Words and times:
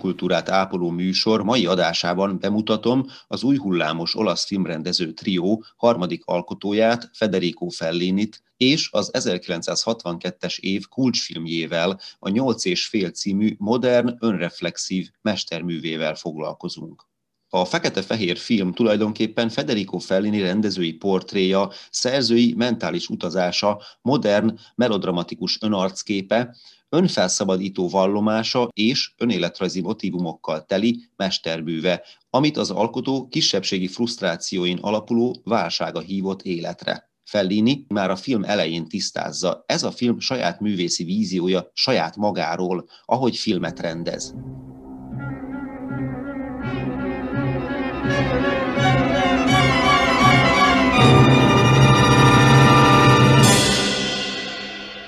Filmkultúrát 0.00 0.48
ápoló 0.48 0.90
műsor 0.90 1.42
mai 1.42 1.66
adásában 1.66 2.38
bemutatom 2.38 3.06
az 3.26 3.42
új 3.42 3.56
hullámos 3.56 4.16
olasz 4.16 4.46
filmrendező 4.46 5.12
trió 5.12 5.64
harmadik 5.76 6.24
alkotóját, 6.24 7.10
Federico 7.12 7.68
Fellinit, 7.68 8.42
és 8.56 8.88
az 8.92 9.10
1962-es 9.12 10.58
év 10.58 10.86
kulcsfilmjével, 10.88 12.00
a 12.18 12.28
Nyolc 12.28 12.64
és 12.64 12.86
fél 12.86 13.10
című 13.10 13.54
modern, 13.58 14.16
önreflexív 14.20 15.10
mesterművével 15.22 16.14
foglalkozunk. 16.14 17.09
A 17.52 17.64
fekete-fehér 17.64 18.36
film 18.36 18.72
tulajdonképpen 18.72 19.48
Federico 19.48 19.98
Fellini 19.98 20.40
rendezői 20.40 20.92
portréja, 20.92 21.70
szerzői 21.90 22.54
mentális 22.56 23.08
utazása, 23.08 23.82
modern, 24.02 24.58
melodramatikus 24.74 25.58
önarcképe, 25.60 26.56
önfelszabadító 26.88 27.88
vallomása 27.88 28.68
és 28.72 29.12
önéletrajzi 29.16 29.80
motivumokkal 29.80 30.64
teli 30.64 31.10
mesterbűve, 31.16 32.02
amit 32.30 32.56
az 32.56 32.70
alkotó 32.70 33.28
kisebbségi 33.28 33.88
frusztrációin 33.88 34.78
alapuló 34.80 35.40
válsága 35.44 36.00
hívott 36.00 36.42
életre. 36.42 37.10
Fellini 37.24 37.84
már 37.88 38.10
a 38.10 38.16
film 38.16 38.44
elején 38.44 38.88
tisztázza, 38.88 39.64
ez 39.66 39.82
a 39.82 39.90
film 39.90 40.18
saját 40.18 40.60
művészi 40.60 41.04
víziója 41.04 41.70
saját 41.72 42.16
magáról, 42.16 42.88
ahogy 43.04 43.36
filmet 43.36 43.80
rendez. 43.80 44.34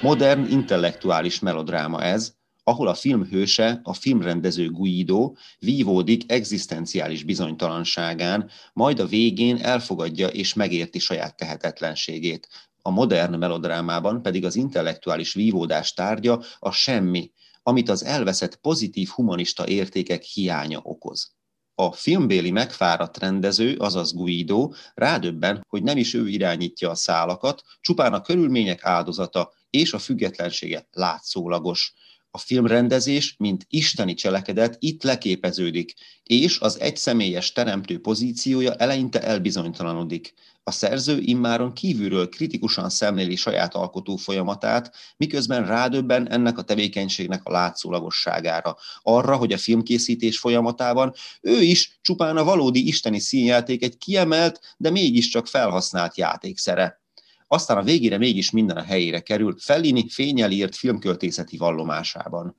Modern, 0.03 0.47
intellektuális 0.51 1.39
melodráma 1.39 2.03
ez, 2.03 2.35
ahol 2.65 2.89
a 2.89 2.95
film 2.95 3.25
hőse, 3.25 3.81
a 3.83 3.93
filmrendező 3.93 4.71
Guido 4.71 5.33
vívódik 5.59 6.33
egzisztenciális 6.33 7.23
bizonytalanságán, 7.23 8.51
majd 8.73 9.01
a 9.01 9.07
végén 9.07 9.57
elfogadja 9.57 10.29
és 10.29 10.55
megérti 10.55 10.99
saját 10.99 11.37
tehetetlenségét. 11.37 12.49
A 12.83 12.91
modern 12.91 13.39
melodrámában 13.39 14.23
pedig 14.23 14.45
az 14.45 14.57
intellektuális 14.57 15.35
vívódás 15.35 15.93
tárgya 15.93 16.43
a 16.59 16.71
semmi, 16.71 17.31
amit 17.63 17.89
az 17.89 18.05
elveszett 18.05 18.57
pozitív 18.57 19.09
humanista 19.09 19.67
értékek 19.67 20.23
hiánya 20.23 20.81
okoz. 20.83 21.35
A 21.75 21.93
filmbéli 21.93 22.51
megfáradt 22.51 23.19
rendező, 23.19 23.77
azaz 23.77 24.13
Guido 24.13 24.71
rádöbben, 24.95 25.65
hogy 25.69 25.83
nem 25.83 25.97
is 25.97 26.15
ő 26.15 26.29
irányítja 26.29 26.91
a 26.91 26.95
szálakat, 26.95 27.63
csupán 27.81 28.13
a 28.13 28.21
körülmények 28.21 28.85
áldozata, 28.85 29.53
és 29.71 29.93
a 29.93 29.99
függetlensége 29.99 30.87
látszólagos. 30.91 31.93
A 32.31 32.39
filmrendezés, 32.39 33.35
mint 33.39 33.67
isteni 33.69 34.15
cselekedet 34.15 34.77
itt 34.79 35.03
leképeződik, 35.03 35.95
és 36.23 36.59
az 36.59 36.81
egyszemélyes 36.81 37.53
teremtő 37.53 38.01
pozíciója 38.01 38.75
eleinte 38.75 39.23
elbizonytalanodik. 39.23 40.35
A 40.65 40.71
szerző 40.71 41.19
immáron 41.21 41.73
kívülről 41.73 42.29
kritikusan 42.29 42.91
szemléli 42.91 43.37
saját 43.37 43.75
alkotó 43.75 44.17
folyamatát, 44.17 44.95
miközben 45.17 45.67
rádöbben 45.67 46.31
ennek 46.31 46.59
a 46.59 46.63
tevékenységnek 46.63 47.41
a 47.45 47.51
látszólagosságára, 47.51 48.77
arra, 49.03 49.37
hogy 49.37 49.53
a 49.53 49.59
filmkészítés 49.59 50.39
folyamatában 50.39 51.15
ő 51.41 51.61
is 51.61 51.99
csupán 52.03 52.37
a 52.37 52.45
valódi 52.45 52.87
isteni 52.87 53.19
színjáték 53.19 53.83
egy 53.83 53.97
kiemelt, 53.97 54.61
de 54.77 54.91
mégiscsak 54.91 55.47
felhasznált 55.47 56.17
játékszere 56.17 57.01
aztán 57.53 57.77
a 57.77 57.83
végére 57.83 58.19
mégis 58.19 58.51
minden 58.51 58.77
a 58.77 58.83
helyére 58.83 59.21
kerül 59.21 59.57
Fellini 59.59 60.09
fényel 60.09 60.51
írt 60.51 60.77
filmköltészeti 60.77 61.57
vallomásában. 61.57 62.57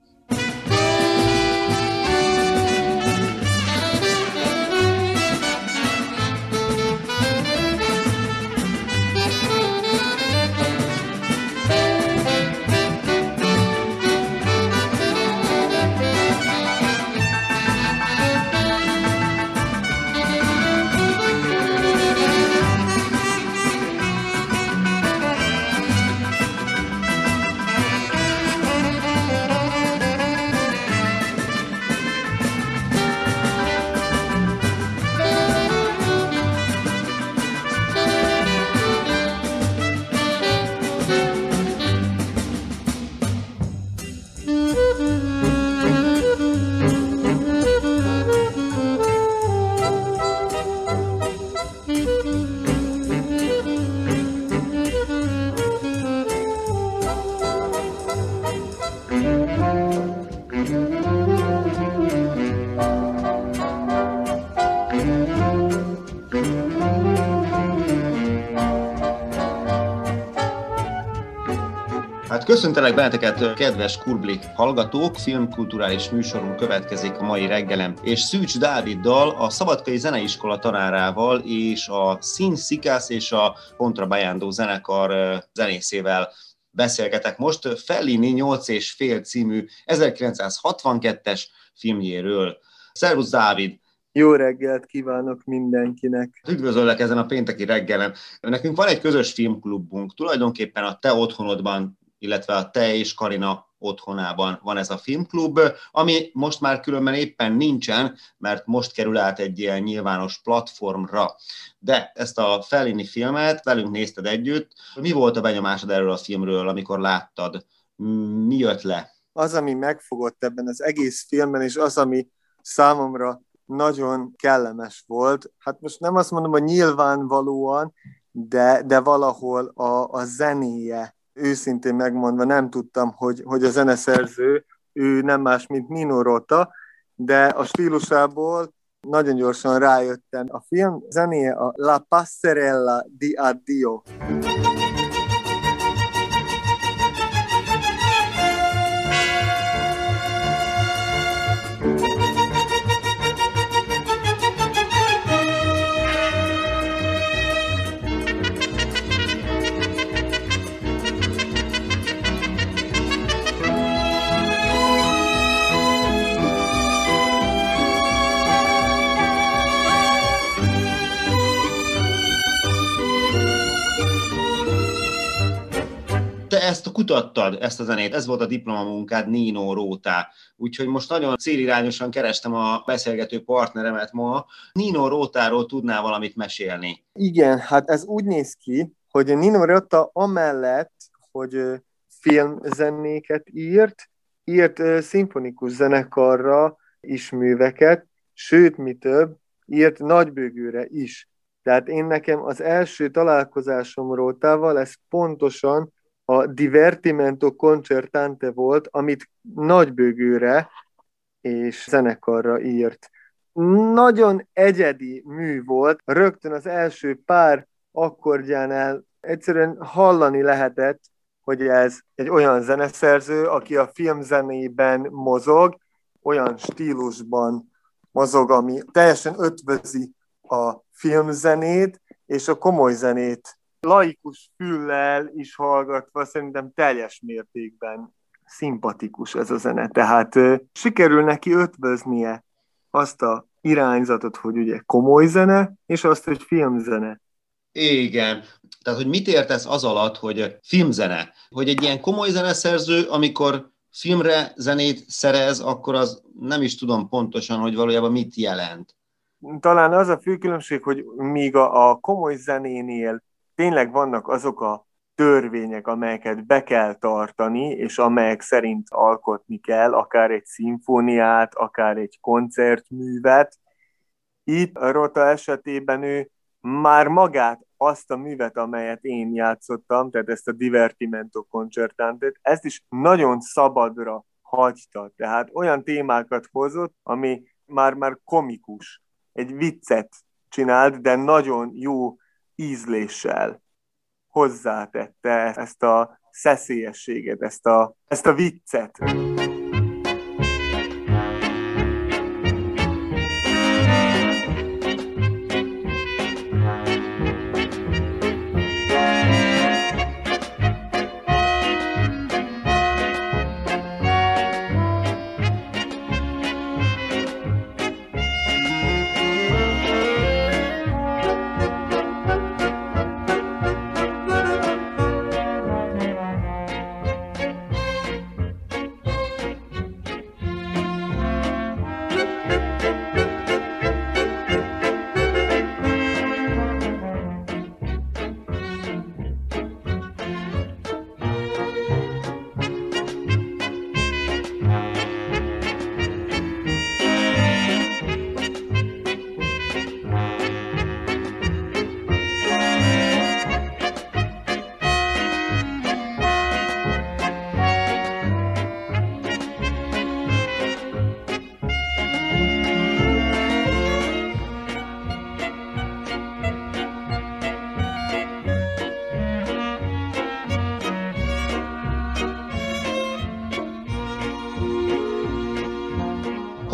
Hát 72.43 72.51
köszöntelek 72.51 72.95
benneteket, 72.95 73.53
kedves 73.53 73.97
Kurbli 73.97 74.39
hallgatók! 74.55 75.15
Filmkulturális 75.15 76.09
műsorunk 76.09 76.55
következik 76.55 77.17
a 77.17 77.23
mai 77.23 77.47
reggelem, 77.47 77.93
és 78.01 78.19
Szűcs 78.19 78.59
Dáviddal, 78.59 79.29
a 79.29 79.49
Szabadkai 79.49 79.97
Zeneiskola 79.97 80.59
tanárával 80.59 81.39
és 81.45 81.87
a 81.87 82.17
Szín 82.21 82.55
Szikász 82.55 83.09
és 83.09 83.31
a 83.31 83.55
Kontrabajándó 83.77 84.49
zenekar 84.49 85.39
zenészével 85.53 86.31
beszélgetek 86.69 87.37
most 87.37 87.79
Fellini 87.79 88.29
8 88.29 88.67
és 88.67 88.91
fél 88.91 89.21
című 89.21 89.65
1962-es 89.85 91.43
filmjéről. 91.73 92.57
Szervusz 92.93 93.29
Dávid! 93.29 93.79
Jó 94.11 94.31
reggelt 94.31 94.85
kívánok 94.85 95.43
mindenkinek! 95.45 96.41
Üdvözöllek 96.47 96.99
ezen 96.99 97.17
a 97.17 97.25
pénteki 97.25 97.65
reggelen. 97.65 98.13
Nekünk 98.41 98.77
van 98.77 98.87
egy 98.87 98.99
közös 98.99 99.33
filmklubunk, 99.33 100.13
tulajdonképpen 100.15 100.83
a 100.83 100.99
te 100.99 101.13
otthonodban 101.13 102.01
illetve 102.23 102.55
a 102.55 102.69
te 102.69 102.95
és 102.95 103.13
Karina 103.13 103.67
otthonában 103.77 104.59
van 104.63 104.77
ez 104.77 104.89
a 104.89 104.97
filmklub, 104.97 105.59
ami 105.91 106.29
most 106.33 106.61
már 106.61 106.79
különben 106.79 107.13
éppen 107.13 107.53
nincsen, 107.53 108.17
mert 108.37 108.65
most 108.65 108.93
kerül 108.93 109.17
át 109.17 109.39
egy 109.39 109.59
ilyen 109.59 109.81
nyilvános 109.81 110.41
platformra. 110.41 111.35
De 111.79 112.11
ezt 112.13 112.39
a 112.39 112.61
Fellini 112.61 113.05
filmet 113.05 113.63
velünk 113.63 113.91
nézted 113.91 114.25
együtt. 114.25 114.71
Mi 114.95 115.11
volt 115.11 115.37
a 115.37 115.41
benyomásod 115.41 115.89
erről 115.89 116.11
a 116.11 116.17
filmről, 116.17 116.67
amikor 116.67 116.99
láttad? 116.99 117.65
Mi 118.45 118.55
jött 118.55 118.81
le? 118.81 119.11
Az, 119.31 119.53
ami 119.53 119.73
megfogott 119.73 120.43
ebben 120.43 120.67
az 120.67 120.83
egész 120.83 121.25
filmben, 121.27 121.61
és 121.61 121.75
az, 121.75 121.97
ami 121.97 122.27
számomra 122.61 123.41
nagyon 123.65 124.33
kellemes 124.35 125.03
volt, 125.07 125.51
hát 125.57 125.81
most 125.81 125.99
nem 125.99 126.15
azt 126.15 126.31
mondom, 126.31 126.51
hogy 126.51 126.63
nyilvánvalóan, 126.63 127.93
de, 128.31 128.81
de 128.85 128.99
valahol 128.99 129.67
a, 129.67 130.09
a 130.09 130.25
zenéje 130.25 131.15
őszintén 131.33 131.95
megmondva 131.95 132.43
nem 132.43 132.69
tudtam, 132.69 133.13
hogy, 133.15 133.41
hogy 133.45 133.63
a 133.63 133.69
zeneszerző, 133.69 134.65
ő 134.93 135.21
nem 135.21 135.41
más, 135.41 135.67
mint 135.67 135.89
Nino 135.89 136.21
Rota, 136.21 136.71
de 137.15 137.45
a 137.45 137.63
stílusából 137.63 138.73
nagyon 139.07 139.35
gyorsan 139.35 139.79
rájöttem. 139.79 140.45
A 140.49 140.59
film 140.67 141.03
zenéje 141.09 141.51
a 141.53 141.71
La 141.75 142.05
Passerella 142.09 143.05
di 143.17 143.33
Addio. 143.33 144.01
Kutattad, 176.93 177.57
ezt 177.61 177.79
a 177.79 177.83
zenét, 177.83 178.13
ez 178.13 178.25
volt 178.25 178.41
a 178.41 178.45
diplomamunkád 178.45 179.29
Nino 179.29 179.73
Róta. 179.73 180.27
Úgyhogy 180.55 180.87
most 180.87 181.09
nagyon 181.09 181.37
célirányosan 181.37 182.11
kerestem 182.11 182.53
a 182.53 182.83
beszélgető 182.85 183.43
partneremet 183.43 184.11
ma. 184.11 184.45
Nino 184.71 185.07
Rótáról 185.07 185.65
tudná 185.65 186.01
valamit 186.01 186.35
mesélni? 186.35 187.03
Igen, 187.13 187.59
hát 187.59 187.89
ez 187.89 188.05
úgy 188.05 188.23
néz 188.25 188.53
ki, 188.53 188.93
hogy 189.09 189.37
Nino 189.37 189.65
Rota 189.65 190.09
amellett, 190.13 190.93
hogy 191.31 191.81
filmzenéket 192.19 193.49
írt, 193.53 194.09
írt 194.43 195.01
szimfonikus 195.01 195.71
zenekarra 195.71 196.77
is 196.99 197.29
műveket, 197.29 198.07
sőt, 198.33 198.77
mi 198.77 198.93
több, 198.93 199.35
írt 199.65 199.99
nagybőgőre 199.99 200.85
is. 200.89 201.29
Tehát 201.63 201.87
én 201.87 202.05
nekem 202.05 202.43
az 202.43 202.61
első 202.61 203.09
találkozásom 203.09 204.13
Rótával, 204.13 204.79
ez 204.79 204.93
pontosan 205.09 205.93
a 206.25 206.45
Divertimento 206.45 207.55
Concertante 207.55 208.51
volt, 208.51 208.87
amit 208.91 209.29
nagybőgőre 209.55 210.69
és 211.41 211.85
zenekarra 211.89 212.61
írt. 212.61 213.09
Nagyon 213.93 214.47
egyedi 214.53 215.23
mű 215.25 215.63
volt, 215.63 215.99
rögtön 216.05 216.51
az 216.51 216.65
első 216.65 217.19
pár 217.25 217.67
akkordjánál 217.91 219.03
egyszerűen 219.19 219.77
hallani 219.79 220.41
lehetett, 220.41 221.01
hogy 221.41 221.61
ez 221.61 221.99
egy 222.15 222.29
olyan 222.29 222.61
zeneszerző, 222.61 223.45
aki 223.45 223.75
a 223.75 223.87
filmzenében 223.93 225.07
mozog, 225.11 225.77
olyan 226.21 226.57
stílusban 226.57 227.71
mozog, 228.11 228.51
ami 228.51 228.79
teljesen 228.91 229.35
ötvözi 229.37 230.11
a 230.41 230.73
filmzenét 230.91 232.01
és 232.25 232.47
a 232.47 232.57
komoly 232.57 232.93
zenét 232.93 233.57
laikus 233.83 234.51
füllel 234.55 235.31
is 235.35 235.55
hallgatva 235.55 236.25
szerintem 236.25 236.71
teljes 236.75 237.21
mértékben 237.25 238.13
szimpatikus 238.45 239.35
ez 239.35 239.51
a 239.51 239.57
zene. 239.57 239.87
Tehát 239.87 240.35
sikerül 240.73 241.23
neki 241.23 241.51
ötvöznie 241.51 242.43
azt 242.89 243.21
a 243.21 243.47
irányzatot, 243.61 244.37
hogy 244.37 244.57
ugye 244.57 244.81
komoly 244.85 245.25
zene, 245.25 245.73
és 245.85 246.03
azt, 246.03 246.23
hogy 246.23 246.43
filmzene. 246.43 247.21
Igen. 247.71 248.43
Tehát, 248.83 248.99
hogy 248.99 249.09
mit 249.09 249.27
értesz 249.27 249.65
az 249.65 249.83
alatt, 249.83 250.17
hogy 250.17 250.57
filmzene? 250.63 251.33
Hogy 251.49 251.69
egy 251.69 251.81
ilyen 251.81 252.01
komoly 252.01 252.29
zeneszerző, 252.29 253.03
amikor 253.03 253.71
filmre 253.91 254.53
zenét 254.55 255.09
szerez, 255.09 255.59
akkor 255.59 255.95
az 255.95 256.21
nem 256.39 256.61
is 256.61 256.77
tudom 256.77 257.09
pontosan, 257.09 257.59
hogy 257.59 257.75
valójában 257.75 258.11
mit 258.11 258.35
jelent. 258.35 258.95
Talán 259.59 259.93
az 259.93 260.07
a 260.07 260.19
fő 260.19 260.37
különbség, 260.37 260.83
hogy 260.83 261.03
míg 261.15 261.55
a, 261.55 261.89
a 261.89 261.95
komoly 261.95 262.35
zenénél 262.35 263.23
tényleg 263.55 263.91
vannak 263.91 264.27
azok 264.27 264.61
a 264.61 264.85
törvények, 265.15 265.87
amelyeket 265.87 266.45
be 266.45 266.63
kell 266.63 266.93
tartani, 266.93 267.69
és 267.69 267.97
amelyek 267.97 268.41
szerint 268.41 268.87
alkotni 268.89 269.59
kell, 269.59 269.93
akár 269.93 270.31
egy 270.31 270.45
szimfóniát, 270.45 271.55
akár 271.55 271.97
egy 271.97 272.17
koncertművet. 272.21 273.57
Itt 274.43 274.75
a 274.75 274.91
Rota 274.91 275.27
esetében 275.27 276.03
ő 276.03 276.29
már 276.59 277.07
magát, 277.07 277.65
azt 277.77 278.11
a 278.11 278.17
művet, 278.17 278.57
amelyet 278.57 279.03
én 279.03 279.33
játszottam, 279.33 280.11
tehát 280.11 280.29
ezt 280.29 280.47
a 280.47 280.51
Divertimento 280.51 281.43
Concertantet, 281.43 282.35
ezt 282.41 282.65
is 282.65 282.83
nagyon 282.89 283.39
szabadra 283.39 284.25
hagyta. 284.41 285.11
Tehát 285.15 285.49
olyan 285.53 285.83
témákat 285.83 286.47
hozott, 286.51 286.95
ami 287.03 287.43
már-már 287.65 288.17
komikus. 288.23 289.01
Egy 289.33 289.55
viccet 289.55 290.09
csinált, 290.49 291.01
de 291.01 291.15
nagyon 291.15 291.71
jó 291.73 292.15
ízléssel 292.55 293.61
hozzátette 294.27 295.53
ezt 295.55 295.83
a 295.83 296.19
szeszélyességet, 296.31 297.41
ezt 297.41 297.65
a, 297.65 297.95
ezt 298.07 298.25
a 298.25 298.33
viccet. 298.33 298.99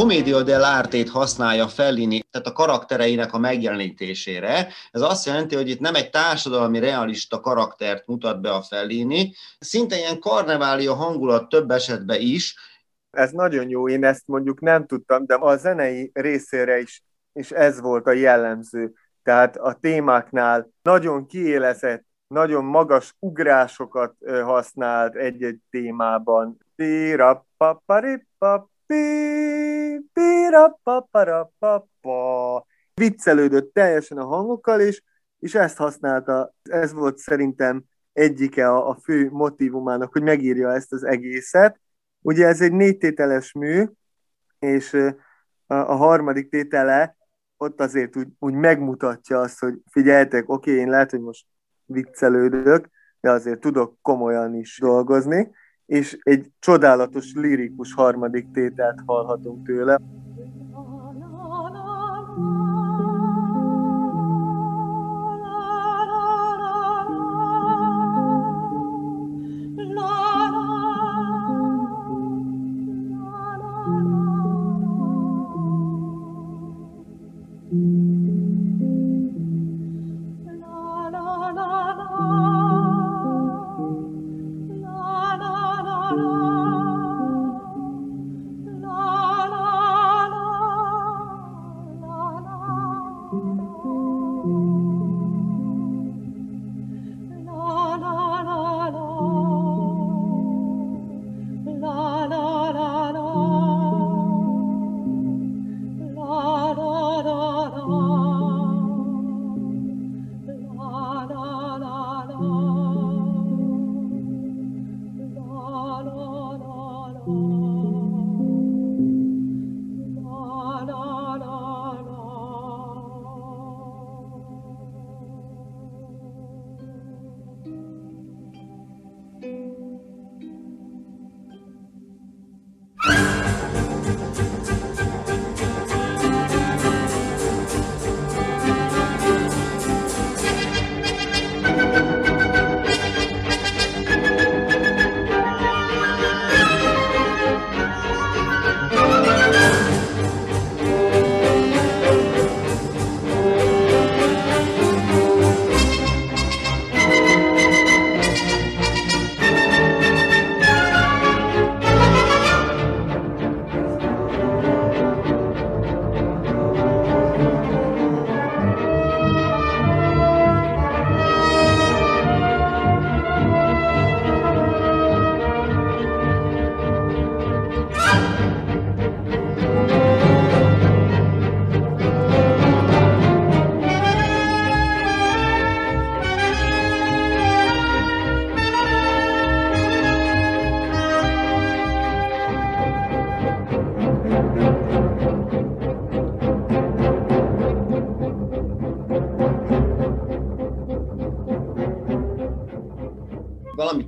Commedia 0.09 0.43
dell'arte-t 0.43 1.09
használja 1.11 1.67
Fellini, 1.67 2.23
tehát 2.31 2.47
a 2.47 2.51
karaktereinek 2.51 3.33
a 3.33 3.37
megjelenítésére. 3.37 4.67
Ez 4.91 5.01
azt 5.01 5.25
jelenti, 5.25 5.55
hogy 5.55 5.69
itt 5.69 5.79
nem 5.79 5.95
egy 5.95 6.09
társadalmi 6.09 6.79
realista 6.79 7.39
karaktert 7.39 8.07
mutat 8.07 8.41
be 8.41 8.51
a 8.51 8.61
Fellini, 8.61 9.33
szinte 9.59 9.97
ilyen 9.97 10.19
karnevália 10.19 10.93
hangulat 10.93 11.49
több 11.49 11.71
esetben 11.71 12.21
is. 12.21 12.55
Ez 13.11 13.31
nagyon 13.31 13.69
jó, 13.69 13.89
én 13.89 14.03
ezt 14.03 14.27
mondjuk 14.27 14.59
nem 14.59 14.85
tudtam, 14.85 15.25
de 15.25 15.35
a 15.35 15.55
zenei 15.57 16.11
részére 16.13 16.79
is, 16.79 17.03
is 17.33 17.51
ez 17.51 17.79
volt 17.79 18.07
a 18.07 18.11
jellemző. 18.11 18.93
Tehát 19.23 19.57
a 19.57 19.73
témáknál 19.73 20.69
nagyon 20.81 21.25
kiélezett, 21.25 22.05
nagyon 22.27 22.63
magas 22.63 23.15
ugrásokat 23.19 24.13
használt 24.43 25.15
egy-egy 25.15 25.59
témában. 25.69 26.57
Tira, 26.75 27.45
papari, 27.57 28.27
pap, 28.37 28.68
viccelődött 32.93 33.74
teljesen 33.74 34.17
a 34.17 34.25
hangokkal, 34.25 34.79
és, 34.79 35.03
és 35.39 35.55
ezt 35.55 35.77
használta, 35.77 36.53
ez 36.63 36.93
volt 36.93 37.17
szerintem 37.17 37.84
egyike 38.13 38.69
a, 38.69 38.89
a 38.89 38.98
fő 39.03 39.29
motivumának, 39.31 40.12
hogy 40.12 40.24
megírja 40.24 40.72
ezt 40.74 40.93
az 40.93 41.03
egészet. 41.03 41.79
Ugye 42.22 42.48
ez 42.48 42.62
egy 42.62 42.72
négytételes 42.72 43.51
mű, 43.51 43.86
és 44.60 44.93
a, 44.93 45.74
a 45.74 45.96
harmadik 45.96 46.50
tétele 46.50 47.17
ott 47.58 47.79
azért 47.81 48.15
úgy, 48.15 48.27
úgy 48.39 48.53
megmutatja 48.53 49.39
azt, 49.39 49.60
hogy 49.60 49.74
figyeljetek, 49.91 50.50
oké, 50.50 50.72
én 50.72 50.89
lehet, 50.89 51.12
hogy 51.12 51.22
most 51.22 51.46
viccelődök, 51.86 52.89
de 53.19 53.31
azért 53.31 53.60
tudok 53.60 53.98
komolyan 54.01 54.55
is 54.55 54.79
dolgozni, 54.79 55.51
és 55.89 56.17
egy 56.22 56.51
csodálatos 56.60 57.34
lirikus 57.34 57.93
harmadik 57.93 58.51
tételt 58.51 59.00
hallhatunk 59.05 59.65
tőle. 59.65 60.00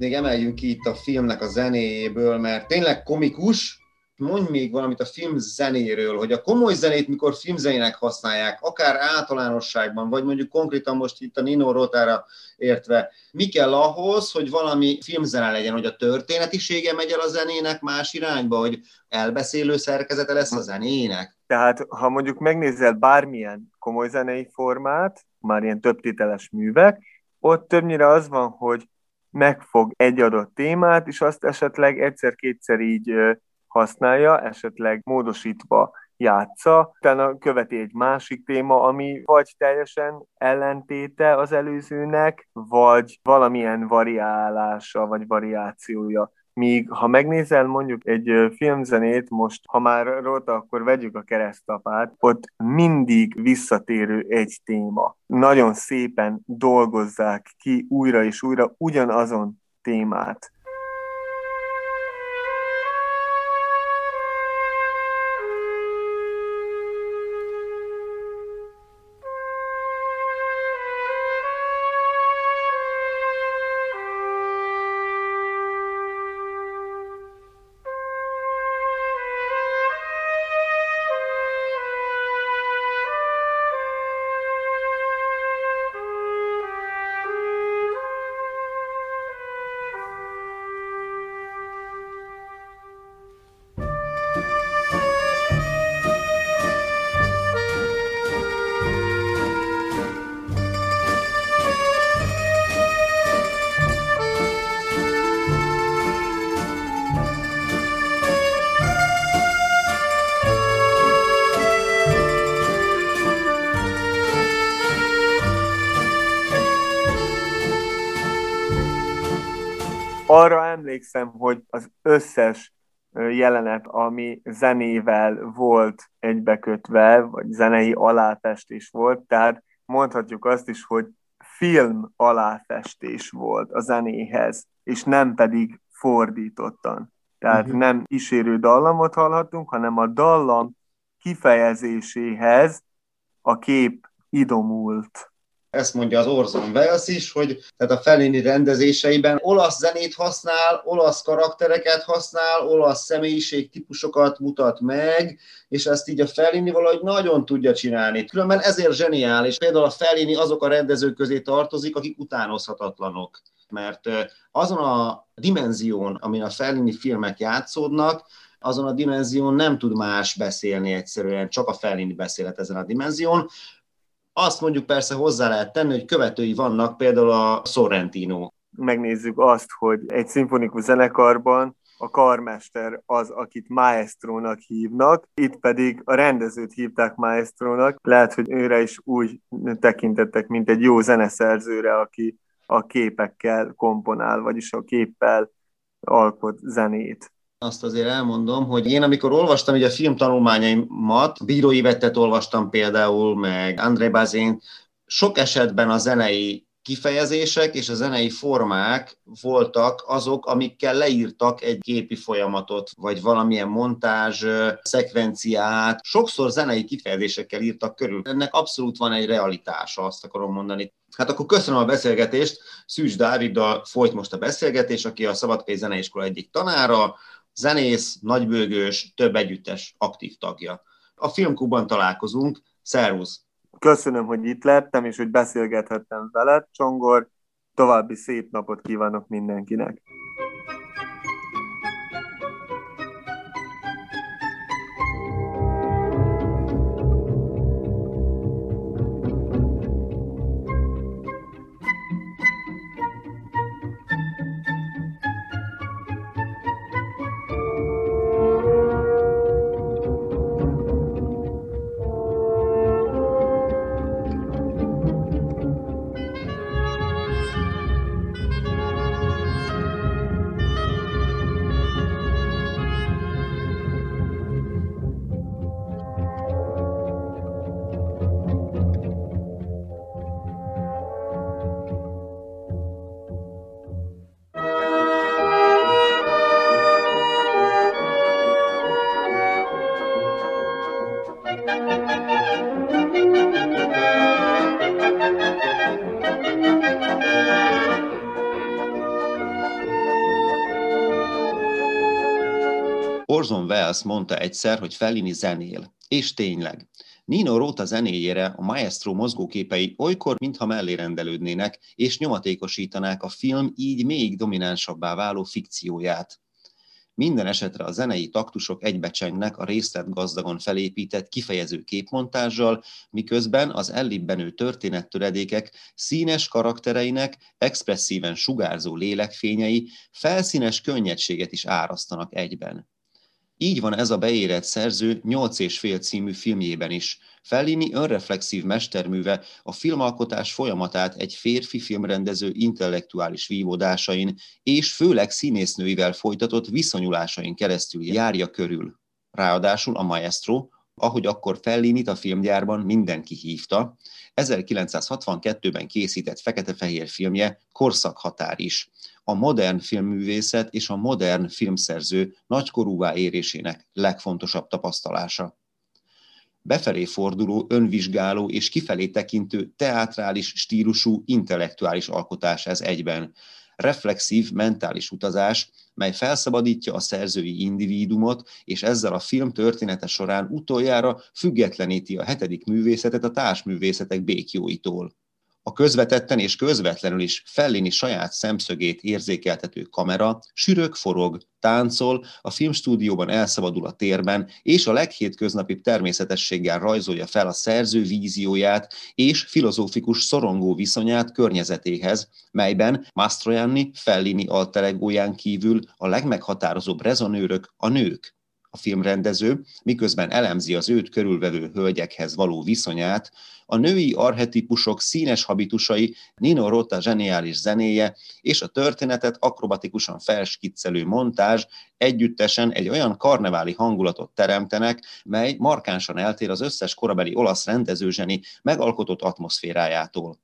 Még 0.02 0.14
emeljünk 0.14 0.56
ki 0.56 0.70
itt 0.70 0.86
a 0.86 0.96
filmnek 0.96 1.42
a 1.42 1.48
zenéjéből, 1.48 2.38
mert 2.38 2.68
tényleg 2.68 3.04
komikus, 3.04 3.80
mondj 4.16 4.52
még 4.52 4.72
valamit 4.72 5.00
a 5.00 5.06
film 5.06 5.38
zenéről, 5.38 6.18
hogy 6.18 6.32
a 6.32 6.42
komoly 6.42 6.74
zenét 6.74 7.08
mikor 7.08 7.36
filmzenének 7.36 7.96
használják, 7.96 8.62
akár 8.62 8.96
általánosságban, 8.96 10.10
vagy 10.10 10.24
mondjuk 10.24 10.50
konkrétan 10.50 10.98
most 10.98 11.22
itt 11.22 11.38
a 11.38 11.42
Nino 11.42 11.72
Rotára 11.72 12.26
értve, 12.58 13.12
mi 13.32 13.46
kell 13.46 13.74
ahhoz, 13.74 14.32
hogy 14.32 14.50
valami 14.50 14.98
filmzene 15.04 15.52
legyen, 15.52 15.74
hogy 15.74 15.86
a 15.86 15.96
történetisége 15.96 16.94
megy 16.94 17.12
el 17.12 17.20
a 17.20 17.28
zenének 17.28 17.82
más 17.82 18.14
irányba, 18.14 18.58
hogy 18.58 18.80
elbeszélő 19.10 19.78
szerkezete 19.78 20.34
lesz 20.34 20.52
a 20.52 20.62
zenének? 20.62 21.38
Tehát, 21.48 21.86
ha 21.90 22.10
mondjuk 22.10 22.40
megnézel 22.40 22.94
bármilyen 22.94 23.70
komoly 23.80 24.10
zenei 24.10 24.48
formát, 24.52 25.26
már 25.40 25.64
ilyen 25.64 25.82
többtételes 25.82 26.50
művek, 26.52 27.02
ott 27.40 27.68
többnyire 27.68 28.08
az 28.08 28.28
van, 28.28 28.50
hogy 28.50 28.90
megfog 29.32 29.94
egy 29.96 30.20
adott 30.20 30.56
témát, 30.56 31.08
és 31.08 31.22
azt 31.22 31.44
esetleg 31.44 32.02
egyszer-kétszer 32.02 32.80
így 32.80 33.14
használja, 33.68 34.40
esetleg 34.40 35.02
módosítva 35.04 35.92
játsza, 36.18 36.92
utána 37.00 37.38
követi 37.38 37.80
egy 37.80 37.94
másik 37.94 38.46
téma, 38.46 38.82
ami 38.82 39.22
vagy 39.26 39.54
teljesen 39.58 40.26
ellentéte 40.38 41.36
az 41.36 41.52
előzőnek, 41.52 42.50
vagy 42.52 43.20
valamilyen 43.24 43.88
variálása, 43.88 45.06
vagy 45.08 45.28
variációja 45.28 46.32
Míg 46.54 46.90
ha 46.90 47.08
megnézel 47.08 47.66
mondjuk 47.66 48.08
egy 48.08 48.32
filmzenét, 48.56 49.30
most 49.30 49.62
ha 49.68 49.80
már 49.80 50.06
róta, 50.24 50.54
akkor 50.54 50.84
vegyük 50.84 51.16
a 51.16 51.22
keresztapát, 51.22 52.14
ott 52.20 52.54
mindig 52.58 53.42
visszatérő 53.42 54.26
egy 54.30 54.60
téma. 54.64 55.16
Nagyon 55.26 55.74
szépen 55.74 56.42
dolgozzák 56.46 57.54
ki 57.58 57.86
újra 57.90 58.24
és 58.24 58.44
újra 58.44 58.74
ugyanazon 58.78 59.62
témát. 59.82 60.52
Arra 120.32 120.66
emlékszem, 120.66 121.28
hogy 121.28 121.64
az 121.70 121.92
összes 122.02 122.74
jelenet, 123.14 123.88
ami 123.88 124.42
zenével 124.44 125.52
volt 125.56 126.12
egybekötve, 126.20 127.22
vagy 127.22 127.52
zenei 127.52 127.92
aláfestés 127.92 128.90
volt, 128.90 129.20
tehát 129.20 129.64
mondhatjuk 129.86 130.46
azt 130.46 130.70
is, 130.70 130.84
hogy 130.84 131.08
film 131.38 132.12
aláfestés 132.16 133.30
volt 133.30 133.72
a 133.72 133.80
zenéhez, 133.80 134.68
és 134.84 135.04
nem 135.04 135.36
pedig 135.36 135.80
fordítottan. 135.90 137.14
Tehát 137.38 137.66
uh-huh. 137.66 137.80
nem 137.80 138.04
kísérő 138.04 138.58
dallamot 138.58 139.14
hallhatunk, 139.14 139.70
hanem 139.70 139.98
a 139.98 140.08
dallam 140.08 140.72
kifejezéséhez 141.20 142.84
a 143.42 143.58
kép 143.58 144.08
idomult. 144.30 145.31
Ezt 145.72 145.94
mondja 145.94 146.20
az 146.20 146.28
Orson 146.28 146.72
Welles 146.76 147.08
is, 147.08 147.32
hogy 147.32 147.60
tehát 147.78 147.94
a 147.94 148.02
Fellini 148.02 148.42
rendezéseiben 148.42 149.40
olasz 149.42 149.78
zenét 149.78 150.14
használ, 150.14 150.82
olasz 150.84 151.22
karaktereket 151.22 152.04
használ, 152.04 152.68
olasz 152.68 153.04
személyiségtípusokat 153.04 154.40
mutat 154.40 154.80
meg, 154.80 155.40
és 155.68 155.86
ezt 155.86 156.10
így 156.10 156.22
a 156.22 156.28
Fellini 156.28 156.72
valahogy 156.72 157.02
nagyon 157.02 157.46
tudja 157.46 157.74
csinálni. 157.74 158.26
Különben 158.26 158.60
ezért 158.60 158.94
zseniális. 158.94 159.58
Például 159.58 159.86
a 159.86 159.90
Fellini 159.90 160.36
azok 160.36 160.64
a 160.64 160.68
rendezők 160.68 161.16
közé 161.16 161.40
tartozik, 161.40 161.96
akik 161.96 162.20
utánozhatatlanok 162.20 163.42
mert 163.72 164.10
azon 164.52 164.78
a 164.78 165.28
dimenzión, 165.36 166.16
amin 166.16 166.42
a 166.42 166.50
Fellini 166.50 166.92
filmek 166.92 167.40
játszódnak, 167.40 168.26
azon 168.60 168.88
a 168.88 168.92
dimenzión 168.92 169.54
nem 169.54 169.78
tud 169.78 169.96
más 169.96 170.36
beszélni 170.36 170.94
egyszerűen, 170.94 171.50
csak 171.50 171.68
a 171.68 171.74
Fellini 171.74 172.14
beszélet 172.14 172.60
ezen 172.60 172.76
a 172.76 172.84
dimenzión. 172.84 173.48
Azt 174.34 174.62
mondjuk 174.62 174.86
persze 174.86 175.16
hozzá 175.16 175.50
lehet 175.50 175.74
tenni, 175.74 175.92
hogy 175.92 176.06
követői 176.06 176.54
vannak 176.54 176.98
például 176.98 177.32
a 177.32 177.62
Sorrentino. 177.66 178.52
Megnézzük 178.78 179.40
azt, 179.40 179.70
hogy 179.78 180.00
egy 180.08 180.28
szimfonikus 180.28 180.84
zenekarban 180.84 181.78
a 181.98 182.10
karmester 182.10 183.02
az, 183.06 183.30
akit 183.30 183.70
maestrónak 183.70 184.60
hívnak, 184.60 185.28
itt 185.34 185.56
pedig 185.60 186.02
a 186.04 186.14
rendezőt 186.14 186.74
hívták 186.74 187.16
maestrónak. 187.16 187.98
Lehet, 188.02 188.34
hogy 188.34 188.52
őre 188.52 188.82
is 188.82 189.00
úgy 189.04 189.40
tekintettek, 189.80 190.48
mint 190.48 190.70
egy 190.70 190.82
jó 190.82 191.00
zeneszerzőre, 191.00 192.00
aki 192.00 192.38
a 192.66 192.86
képekkel 192.86 193.74
komponál, 193.76 194.40
vagyis 194.40 194.74
a 194.74 194.82
képpel 194.82 195.50
alkot 196.00 196.60
zenét. 196.62 197.32
Azt 197.64 197.84
azért 197.84 198.08
elmondom, 198.08 198.68
hogy 198.68 198.92
én 198.92 199.02
amikor 199.02 199.32
olvastam 199.32 199.76
ugye 199.76 199.86
a 199.86 199.90
film 199.90 200.16
tanulmányaimat, 200.16 201.46
Bíró 201.46 201.72
Ivettet 201.72 202.18
olvastam 202.18 202.70
például, 202.70 203.36
meg 203.36 203.80
André 203.80 204.10
Bazin, 204.10 204.62
sok 205.06 205.38
esetben 205.38 205.90
a 205.90 205.98
zenei 205.98 206.68
kifejezések 206.82 207.76
és 207.76 207.90
a 207.90 207.94
zenei 207.94 208.30
formák 208.30 209.20
voltak 209.42 210.04
azok, 210.08 210.46
amikkel 210.46 210.94
leírtak 210.94 211.62
egy 211.62 211.80
képi 211.80 212.16
folyamatot, 212.16 212.90
vagy 212.98 213.22
valamilyen 213.22 213.68
montázs 213.68 214.46
szekvenciát. 214.82 216.00
Sokszor 216.04 216.52
zenei 216.52 216.84
kifejezésekkel 216.84 217.62
írtak 217.62 217.96
körül. 217.96 218.22
Ennek 218.24 218.54
abszolút 218.54 218.98
van 218.98 219.12
egy 219.12 219.26
realitása, 219.26 220.04
azt 220.04 220.26
akarom 220.26 220.54
mondani. 220.54 220.94
Hát 221.18 221.30
akkor 221.30 221.46
köszönöm 221.46 221.80
a 221.80 221.86
beszélgetést. 221.86 222.62
Szűcs 222.86 223.18
Dáviddal 223.18 223.86
folyt 223.86 224.14
most 224.14 224.34
a 224.34 224.38
beszélgetés, 224.38 225.06
aki 225.06 225.26
a 225.26 225.34
Szabadkai 225.34 225.76
Zeneiskola 225.76 226.26
egyik 226.26 226.52
tanára, 226.52 227.16
zenész, 227.54 228.20
nagybőgős, 228.22 229.14
több 229.16 229.36
együttes 229.36 229.96
aktív 229.98 230.38
tagja. 230.38 230.82
A 231.16 231.28
Filmklubban 231.28 231.88
találkozunk. 231.88 232.62
Szervusz! 232.82 233.46
Köszönöm, 233.80 234.26
hogy 234.26 234.46
itt 234.46 234.64
lettem, 234.64 235.06
és 235.06 235.18
hogy 235.18 235.30
beszélgethettem 235.30 236.30
veled, 236.32 236.66
Csongor. 236.72 237.30
További 237.74 238.16
szép 238.16 238.52
napot 238.52 238.82
kívánok 238.82 239.28
mindenkinek! 239.28 240.02
Orson 303.52 303.70
Welles 303.70 304.04
mondta 304.04 304.38
egyszer, 304.38 304.80
hogy 304.80 304.94
Fellini 304.94 305.32
zenél. 305.32 305.96
És 306.08 306.34
tényleg. 306.34 306.90
Nino 307.26 307.58
Rota 307.58 307.86
zenéjére 307.86 308.46
a 308.46 308.62
maestro 308.62 309.14
mozgóképei 309.14 309.94
olykor, 309.98 310.36
mintha 310.40 310.66
mellé 310.66 310.94
rendelődnének, 310.94 311.80
és 311.96 312.18
nyomatékosítanák 312.18 313.24
a 313.24 313.30
film 313.30 313.72
így 313.76 314.06
még 314.06 314.38
dominánsabbá 314.38 315.16
váló 315.16 315.44
fikcióját. 315.44 316.40
Minden 317.14 317.48
esetre 317.48 317.84
a 317.84 317.92
zenei 317.92 318.30
taktusok 318.30 318.84
egybecsengnek 318.84 319.58
a 319.58 319.66
részlet 319.66 320.10
gazdagon 320.10 320.60
felépített 320.60 321.30
kifejező 321.30 321.82
képmontázsal, 321.82 322.84
miközben 323.10 323.72
az 323.72 323.90
ellibbenő 323.90 324.52
történettöredékek 324.52 325.74
színes 325.96 326.48
karaktereinek, 326.48 327.38
expresszíven 327.58 328.36
sugárzó 328.36 328.96
lélekfényei 328.96 329.90
felszínes 330.12 330.82
könnyedséget 330.82 331.52
is 331.52 331.66
árasztanak 331.66 332.36
egyben. 332.36 332.90
Így 333.64 333.82
van 333.82 333.98
ez 333.98 334.10
a 334.10 334.18
beérett 334.18 334.64
szerző 334.64 335.22
8 335.24 335.60
és 335.60 335.80
fél 335.80 336.00
című 336.00 336.34
filmjében 336.34 336.92
is. 336.92 337.20
Fellini 337.44 337.94
önreflexív 337.94 338.64
mesterműve 338.64 339.44
a 339.64 339.72
filmalkotás 339.72 340.54
folyamatát 340.54 341.16
egy 341.16 341.34
férfi 341.34 341.80
filmrendező 341.80 342.52
intellektuális 342.54 343.48
vívódásain 343.48 344.38
és 344.64 344.94
főleg 344.94 345.32
színésznőivel 345.32 346.14
folytatott 346.14 346.68
viszonyulásain 346.68 347.56
keresztül 347.56 348.06
járja 348.06 348.48
körül. 348.48 349.00
Ráadásul 349.32 349.96
a 349.96 350.04
maestro, 350.04 350.68
ahogy 350.96 351.26
akkor 351.26 351.60
Fellinit 351.62 352.08
a 352.08 352.16
filmgyárban 352.16 352.80
mindenki 352.80 353.36
hívta, 353.36 353.98
1962-ben 354.36 355.88
készített 355.88 356.40
fekete-fehér 356.40 357.08
filmje 357.08 357.60
Korszakhatár 357.72 358.60
is, 358.60 358.90
a 359.24 359.34
modern 359.34 359.80
filmművészet 359.80 360.74
és 360.74 360.90
a 360.90 360.96
modern 360.96 361.48
filmszerző 361.48 362.36
nagykorúvá 362.48 363.16
érésének 363.16 363.88
legfontosabb 363.94 364.68
tapasztalása. 364.68 365.60
Befelé 366.62 367.06
forduló, 367.06 367.66
önvizsgáló 367.70 368.50
és 368.50 368.70
kifelé 368.70 369.08
tekintő 369.08 369.74
teátrális 369.76 370.48
stílusú 370.56 371.24
intellektuális 371.26 372.08
alkotás 372.08 372.66
ez 372.66 372.82
egyben. 372.82 373.34
Reflexív 373.76 374.52
mentális 374.52 375.12
utazás, 375.12 375.70
mely 375.94 376.14
felszabadítja 376.14 376.94
a 376.94 377.00
szerzői 377.00 377.62
individumot, 377.62 378.50
és 378.64 378.84
ezzel 378.84 379.14
a 379.14 379.20
film 379.20 379.52
története 379.52 380.08
során 380.08 380.48
utoljára 380.50 381.22
függetleníti 381.34 382.18
a 382.18 382.24
hetedik 382.24 382.66
művészetet 382.66 383.24
a 383.24 383.32
társművészetek 383.32 384.24
békjóitól 384.24 385.16
a 385.64 385.74
közvetetten 385.74 386.40
és 386.40 386.56
közvetlenül 386.56 387.20
is 387.20 387.44
Fellini 387.46 387.90
saját 387.90 388.34
szemszögét 388.34 389.02
érzékeltető 389.02 389.82
kamera 389.82 390.40
sürök, 390.54 390.96
forog, 390.96 391.38
táncol, 391.60 392.26
a 392.42 392.50
filmstúdióban 392.50 393.30
elszabadul 393.30 393.86
a 393.86 393.92
térben, 393.92 394.50
és 394.62 394.88
a 394.88 394.94
leghétköznapibb 394.94 395.82
természetességgel 395.82 396.80
rajzolja 396.80 397.28
fel 397.28 397.48
a 397.48 397.54
szerző 397.54 398.02
vízióját 398.02 398.94
és 399.16 399.42
filozófikus 399.42 400.24
szorongó 400.24 400.76
viszonyát 400.76 401.32
környezetéhez, 401.32 402.30
melyben 402.52 403.08
Mastroianni 403.14 403.92
Fellini 403.94 404.46
alteregóján 404.48 405.36
kívül 405.36 405.80
a 405.98 406.08
legmeghatározóbb 406.08 407.02
rezonőrök 407.02 407.74
a 407.78 407.88
nők 407.88 408.40
a 408.74 408.78
filmrendező, 408.78 409.64
miközben 409.84 410.32
elemzi 410.32 410.76
az 410.76 410.90
őt 410.90 411.10
körülvevő 411.10 411.72
hölgyekhez 411.74 412.36
való 412.36 412.64
viszonyát, 412.64 413.32
a 413.66 413.78
női 413.78 414.14
arhetipusok 414.14 415.02
színes 415.02 415.44
habitusai, 415.44 416.16
Nino 416.36 416.70
Rota 416.70 417.02
zseniális 417.02 417.60
zenéje 417.60 418.16
és 418.42 418.62
a 418.62 418.68
történetet 418.68 419.38
akrobatikusan 419.40 420.20
felskiccelő 420.20 421.06
montázs 421.06 421.66
együttesen 421.98 422.72
egy 422.72 422.90
olyan 422.90 423.18
karneváli 423.18 423.74
hangulatot 423.74 424.32
teremtenek, 424.32 425.04
mely 425.24 425.56
markánsan 425.58 426.18
eltér 426.18 426.50
az 426.50 426.62
összes 426.62 426.94
korabeli 426.94 427.36
olasz 427.36 427.66
rendezőzseni 427.66 428.42
megalkotott 428.62 429.22
atmoszférájától 429.22 430.40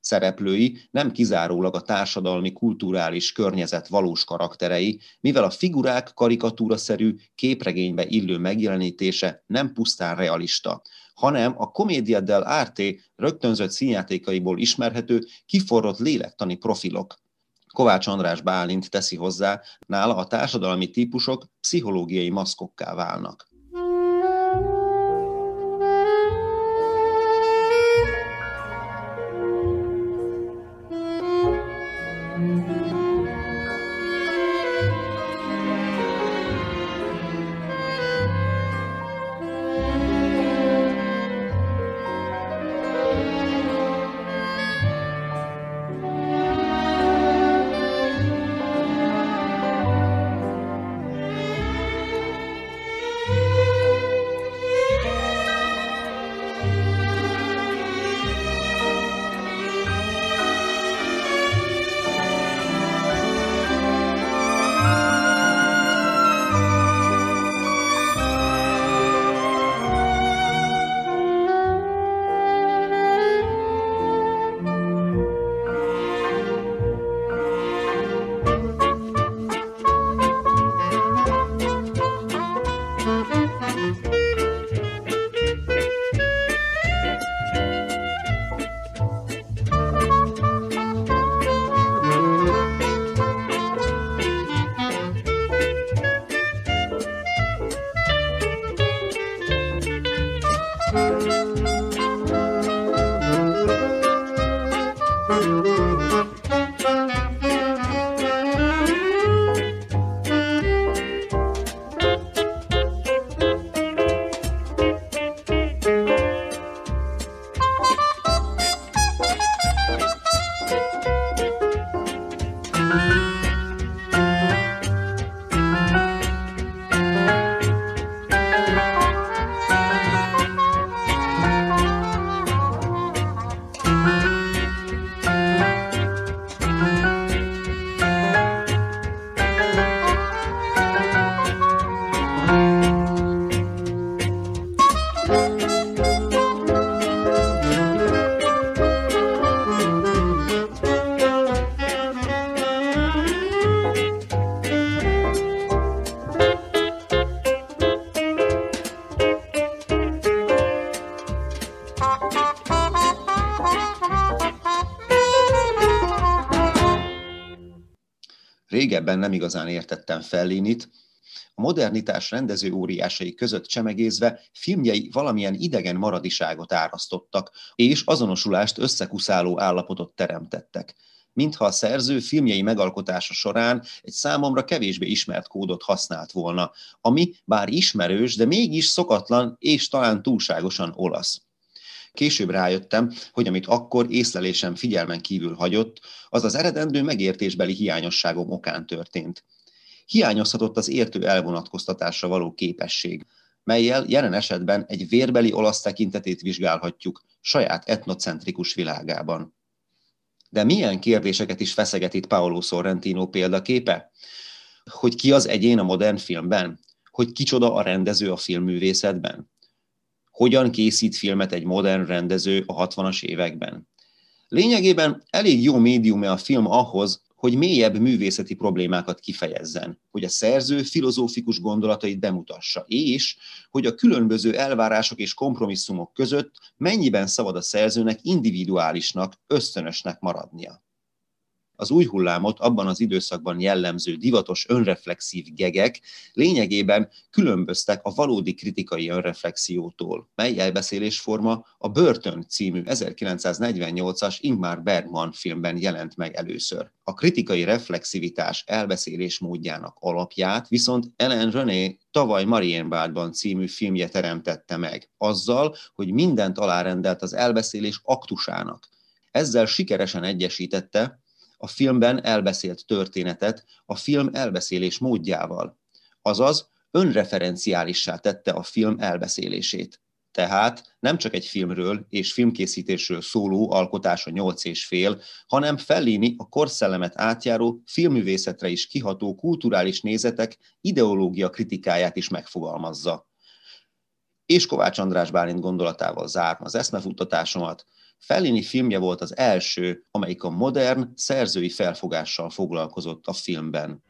szereplői 0.00 0.78
nem 0.90 1.12
kizárólag 1.12 1.74
a 1.74 1.80
társadalmi, 1.80 2.52
kulturális 2.52 3.32
környezet 3.32 3.88
valós 3.88 4.24
karakterei, 4.24 5.00
mivel 5.20 5.44
a 5.44 5.50
figurák 5.50 6.10
karikatúraszerű, 6.14 7.16
képregénybe 7.34 8.06
illő 8.06 8.38
megjelenítése 8.38 9.42
nem 9.46 9.72
pusztán 9.72 10.16
realista, 10.16 10.82
hanem 11.14 11.54
a 11.56 11.70
Comédia 11.70 12.20
del 12.20 12.42
Arte 12.42 12.94
rögtönzött 13.16 13.70
színjátékaiból 13.70 14.58
ismerhető 14.58 15.26
kiforrott 15.46 15.98
lélektani 15.98 16.54
profilok. 16.54 17.14
Kovács 17.72 18.06
András 18.06 18.40
Bálint 18.40 18.90
teszi 18.90 19.16
hozzá, 19.16 19.60
nála 19.86 20.16
a 20.16 20.26
társadalmi 20.26 20.90
típusok 20.90 21.44
pszichológiai 21.60 22.28
maszkokká 22.28 22.94
válnak. 22.94 23.48
Régebben 169.08 169.18
nem 169.18 169.32
igazán 169.32 169.68
értettem 169.68 170.20
Fellinit, 170.20 170.88
a 171.54 171.60
modernitás 171.60 172.30
rendező 172.30 172.72
óriásai 172.72 173.34
között 173.34 173.66
csemegézve 173.66 174.40
filmjei 174.52 175.08
valamilyen 175.12 175.54
idegen 175.54 175.96
maradiságot 175.96 176.72
árasztottak, 176.72 177.50
és 177.74 178.02
azonosulást 178.04 178.78
összekuszáló 178.78 179.60
állapotot 179.60 180.14
teremtettek. 180.14 180.94
Mintha 181.32 181.64
a 181.64 181.70
szerző 181.70 182.20
filmjei 182.20 182.62
megalkotása 182.62 183.34
során 183.34 183.82
egy 184.02 184.12
számomra 184.12 184.64
kevésbé 184.64 185.06
ismert 185.06 185.48
kódot 185.48 185.82
használt 185.82 186.32
volna, 186.32 186.70
ami 187.00 187.34
bár 187.44 187.68
ismerős, 187.68 188.36
de 188.36 188.44
mégis 188.44 188.86
szokatlan 188.86 189.56
és 189.58 189.88
talán 189.88 190.22
túlságosan 190.22 190.92
olasz. 190.96 191.47
Később 192.18 192.50
rájöttem, 192.50 193.12
hogy 193.32 193.46
amit 193.46 193.66
akkor 193.66 194.06
észlelésem 194.10 194.74
figyelmen 194.74 195.20
kívül 195.20 195.54
hagyott, 195.54 196.00
az 196.28 196.44
az 196.44 196.54
eredendő 196.54 197.02
megértésbeli 197.02 197.72
hiányosságom 197.72 198.50
okán 198.50 198.86
történt. 198.86 199.44
Hiányozhatott 200.06 200.76
az 200.76 200.88
értő 200.88 201.26
elvonatkoztatásra 201.26 202.28
való 202.28 202.52
képesség, 202.52 203.26
melyel 203.64 204.04
jelen 204.08 204.32
esetben 204.32 204.84
egy 204.88 205.08
vérbeli 205.08 205.52
olasz 205.52 205.80
tekintetét 205.80 206.40
vizsgálhatjuk 206.40 207.24
saját 207.40 207.88
etnocentrikus 207.88 208.74
világában. 208.74 209.56
De 210.50 210.64
milyen 210.64 211.00
kérdéseket 211.00 211.60
is 211.60 211.72
feszeget 211.72 212.14
itt 212.14 212.26
Paolo 212.26 212.60
Sorrentino 212.60 213.26
példaképe? 213.26 214.10
Hogy 214.90 215.14
ki 215.14 215.32
az 215.32 215.48
egyén 215.48 215.78
a 215.78 215.82
modern 215.82 216.16
filmben? 216.16 216.78
Hogy 217.10 217.32
kicsoda 217.32 217.74
a 217.74 217.82
rendező 217.82 218.32
a 218.32 218.36
filmművészetben? 218.36 219.50
Hogyan 220.38 220.70
készít 220.70 221.16
filmet 221.16 221.52
egy 221.52 221.64
modern 221.64 222.06
rendező 222.06 222.62
a 222.66 222.86
60-as 222.86 223.22
években. 223.22 223.88
Lényegében 224.48 225.22
elég 225.30 225.62
jó 225.62 225.76
médium 225.78 226.22
a 226.22 226.36
film 226.36 226.66
ahhoz, 226.66 227.22
hogy 227.34 227.56
mélyebb 227.56 227.98
művészeti 227.98 228.54
problémákat 228.54 229.20
kifejezzen, 229.20 230.00
hogy 230.10 230.24
a 230.24 230.28
szerző 230.28 230.82
filozófikus 230.82 231.60
gondolatait 231.60 232.20
bemutassa, 232.20 232.84
és 232.86 233.36
hogy 233.70 233.86
a 233.86 233.94
különböző 233.94 234.56
elvárások 234.56 235.18
és 235.18 235.34
kompromisszumok 235.34 236.12
között 236.12 236.50
mennyiben 236.76 237.26
szabad 237.26 237.56
a 237.56 237.62
szerzőnek 237.62 238.18
individuálisnak, 238.22 239.34
ösztönösnek 239.46 240.20
maradnia 240.20 240.87
az 241.80 241.90
új 241.90 242.04
hullámot 242.04 242.60
abban 242.60 242.86
az 242.86 243.00
időszakban 243.00 243.60
jellemző 243.60 244.14
divatos 244.14 244.68
önreflexív 244.68 245.44
gegek 245.54 246.00
lényegében 246.32 247.08
különböztek 247.30 248.00
a 248.02 248.14
valódi 248.14 248.54
kritikai 248.54 249.08
önreflexiótól, 249.08 250.28
mely 250.34 250.58
elbeszélésforma 250.58 251.64
a 251.78 251.88
Börtön 251.88 252.44
című 252.48 252.82
1948-as 252.84 254.36
Ingmar 254.40 254.82
Bergman 254.82 255.32
filmben 255.32 255.80
jelent 255.80 256.16
meg 256.16 256.34
először. 256.34 256.90
A 257.04 257.14
kritikai 257.14 257.64
reflexivitás 257.64 258.64
elbeszélés 258.66 259.38
módjának 259.38 259.96
alapját 260.00 260.68
viszont 260.68 261.06
Ellen 261.16 261.50
René 261.50 261.98
tavaly 262.10 262.44
Marienbadban 262.44 263.32
című 263.32 263.66
filmje 263.66 264.08
teremtette 264.08 264.76
meg, 264.76 265.10
azzal, 265.18 265.74
hogy 265.94 266.12
mindent 266.12 266.58
alárendelt 266.58 267.22
az 267.22 267.34
elbeszélés 267.34 268.00
aktusának. 268.02 268.88
Ezzel 269.30 269.66
sikeresen 269.66 270.24
egyesítette 270.24 271.20
a 271.60 271.66
filmben 271.66 272.24
elbeszélt 272.24 272.86
történetet 272.86 273.64
a 273.86 273.96
film 273.96 274.28
elbeszélés 274.32 274.98
módjával. 274.98 275.78
Azaz 276.22 276.70
önreferenciálissá 276.90 278.16
tette 278.16 278.50
a 278.50 278.62
film 278.62 278.96
elbeszélését. 278.98 280.00
Tehát 280.30 280.96
nem 281.00 281.18
csak 281.18 281.34
egy 281.34 281.46
filmről 281.46 282.06
és 282.08 282.32
filmkészítésről 282.32 283.20
szóló 283.20 283.72
alkotása 283.72 284.30
nyolc 284.30 284.64
és 284.64 284.86
fél, 284.86 285.20
hanem 285.46 285.76
Fellini 285.76 286.34
a 286.36 286.48
korszellemet 286.48 287.20
átjáró 287.20 287.82
filmművészetre 287.86 288.68
is 288.68 288.86
kiható 288.86 289.34
kulturális 289.34 290.00
nézetek 290.00 290.58
ideológia 290.80 291.50
kritikáját 291.50 292.16
is 292.16 292.28
megfogalmazza. 292.28 293.27
És 294.48 294.66
Kovács 294.66 294.98
András 294.98 295.30
Bálint 295.30 295.60
gondolatával 295.60 296.28
zárna 296.28 296.64
az 296.64 296.74
eszmefuttatásomat, 296.74 297.84
Fellini 298.18 298.62
filmje 298.62 298.98
volt 298.98 299.20
az 299.20 299.36
első, 299.36 300.06
amelyik 300.10 300.42
a 300.42 300.50
modern, 300.50 301.12
szerzői 301.14 301.68
felfogással 301.68 302.50
foglalkozott 302.50 303.26
a 303.26 303.32
filmben. 303.32 304.02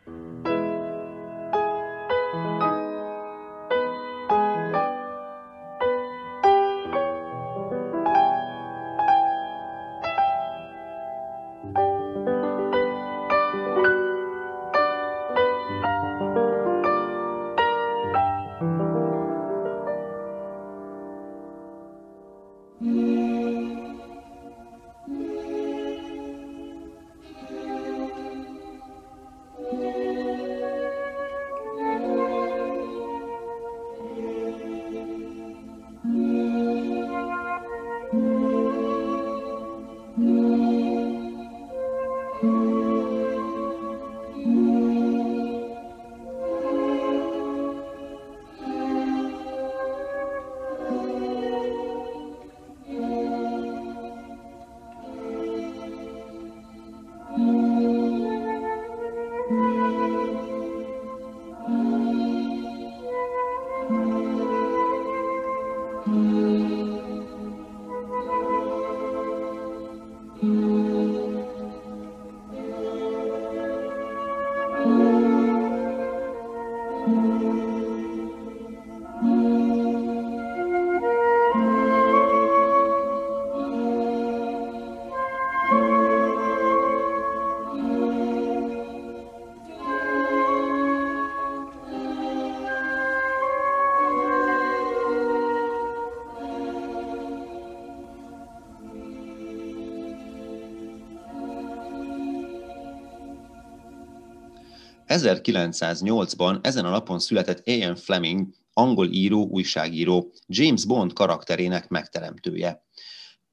1908-ban 105.18 106.58
ezen 106.62 106.84
a 106.84 106.90
napon 106.90 107.18
született 107.18 107.68
Ian 107.68 107.96
Fleming, 107.96 108.48
angol 108.72 109.08
író, 109.10 109.48
újságíró, 109.50 110.32
James 110.46 110.84
Bond 110.84 111.12
karakterének 111.12 111.88
megteremtője. 111.88 112.86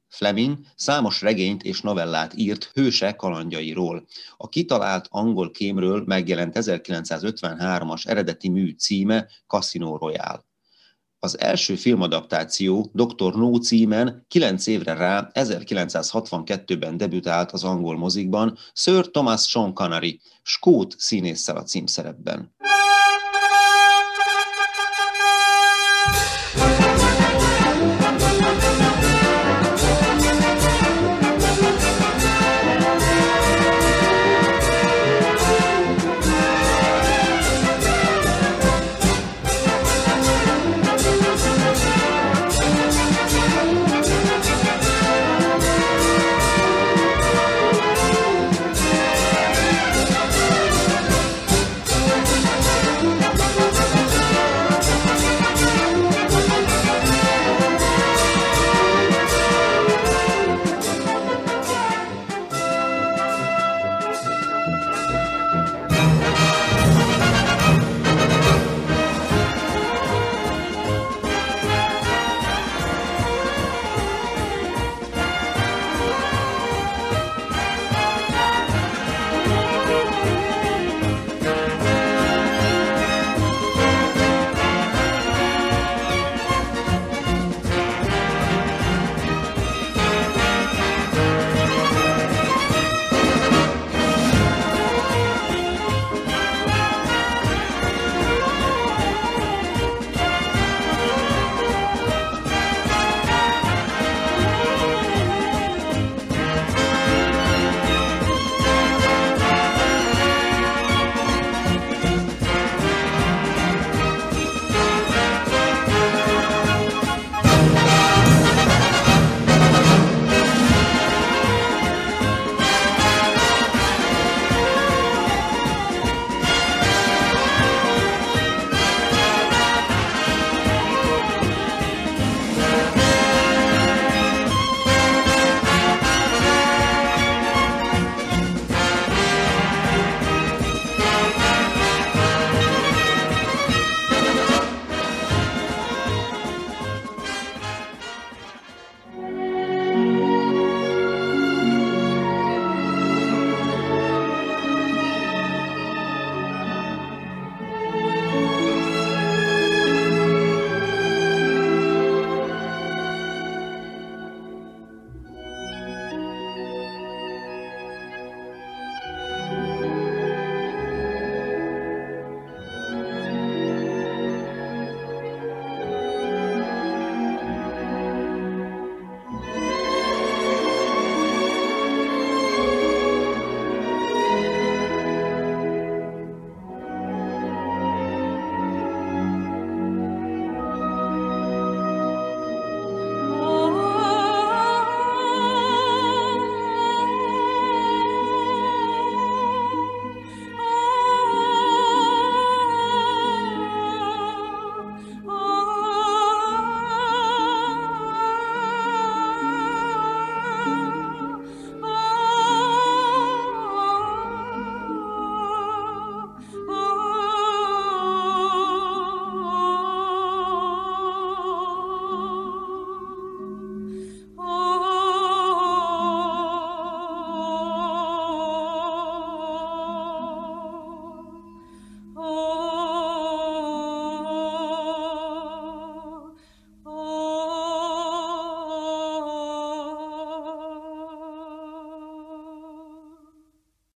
Fleming 0.08 0.58
számos 0.76 1.22
regényt 1.22 1.64
és 1.64 1.82
novellát 1.82 2.34
írt 2.36 2.72
hőse 2.74 3.16
kalandjairól. 3.16 4.08
A 4.38 4.50
kitalált 4.50 5.08
angol 5.10 5.52
kémről 5.52 6.04
megjelent 6.06 6.58
1953-as 6.60 8.08
eredeti 8.08 8.50
mű 8.50 8.72
címe 8.72 9.28
Casino 9.48 9.98
Royale. 9.98 10.44
Az 11.26 11.40
első 11.40 11.76
filmadaptáció 11.76 12.90
Dr. 12.94 13.36
No 13.36 13.58
címen 13.58 14.26
9 14.28 14.68
évre 14.68 14.94
rá 14.94 15.30
1962-ben 15.34 16.98
debütált 16.98 17.52
az 17.52 17.64
angol 17.64 17.98
mozikban 17.98 18.58
Sir 18.74 19.10
Thomas 19.10 19.48
Sean 19.48 19.74
Connery, 19.74 20.20
skót 20.42 20.96
színésszel 20.98 21.58
a 21.58 21.64
címszerepben. 21.64 22.54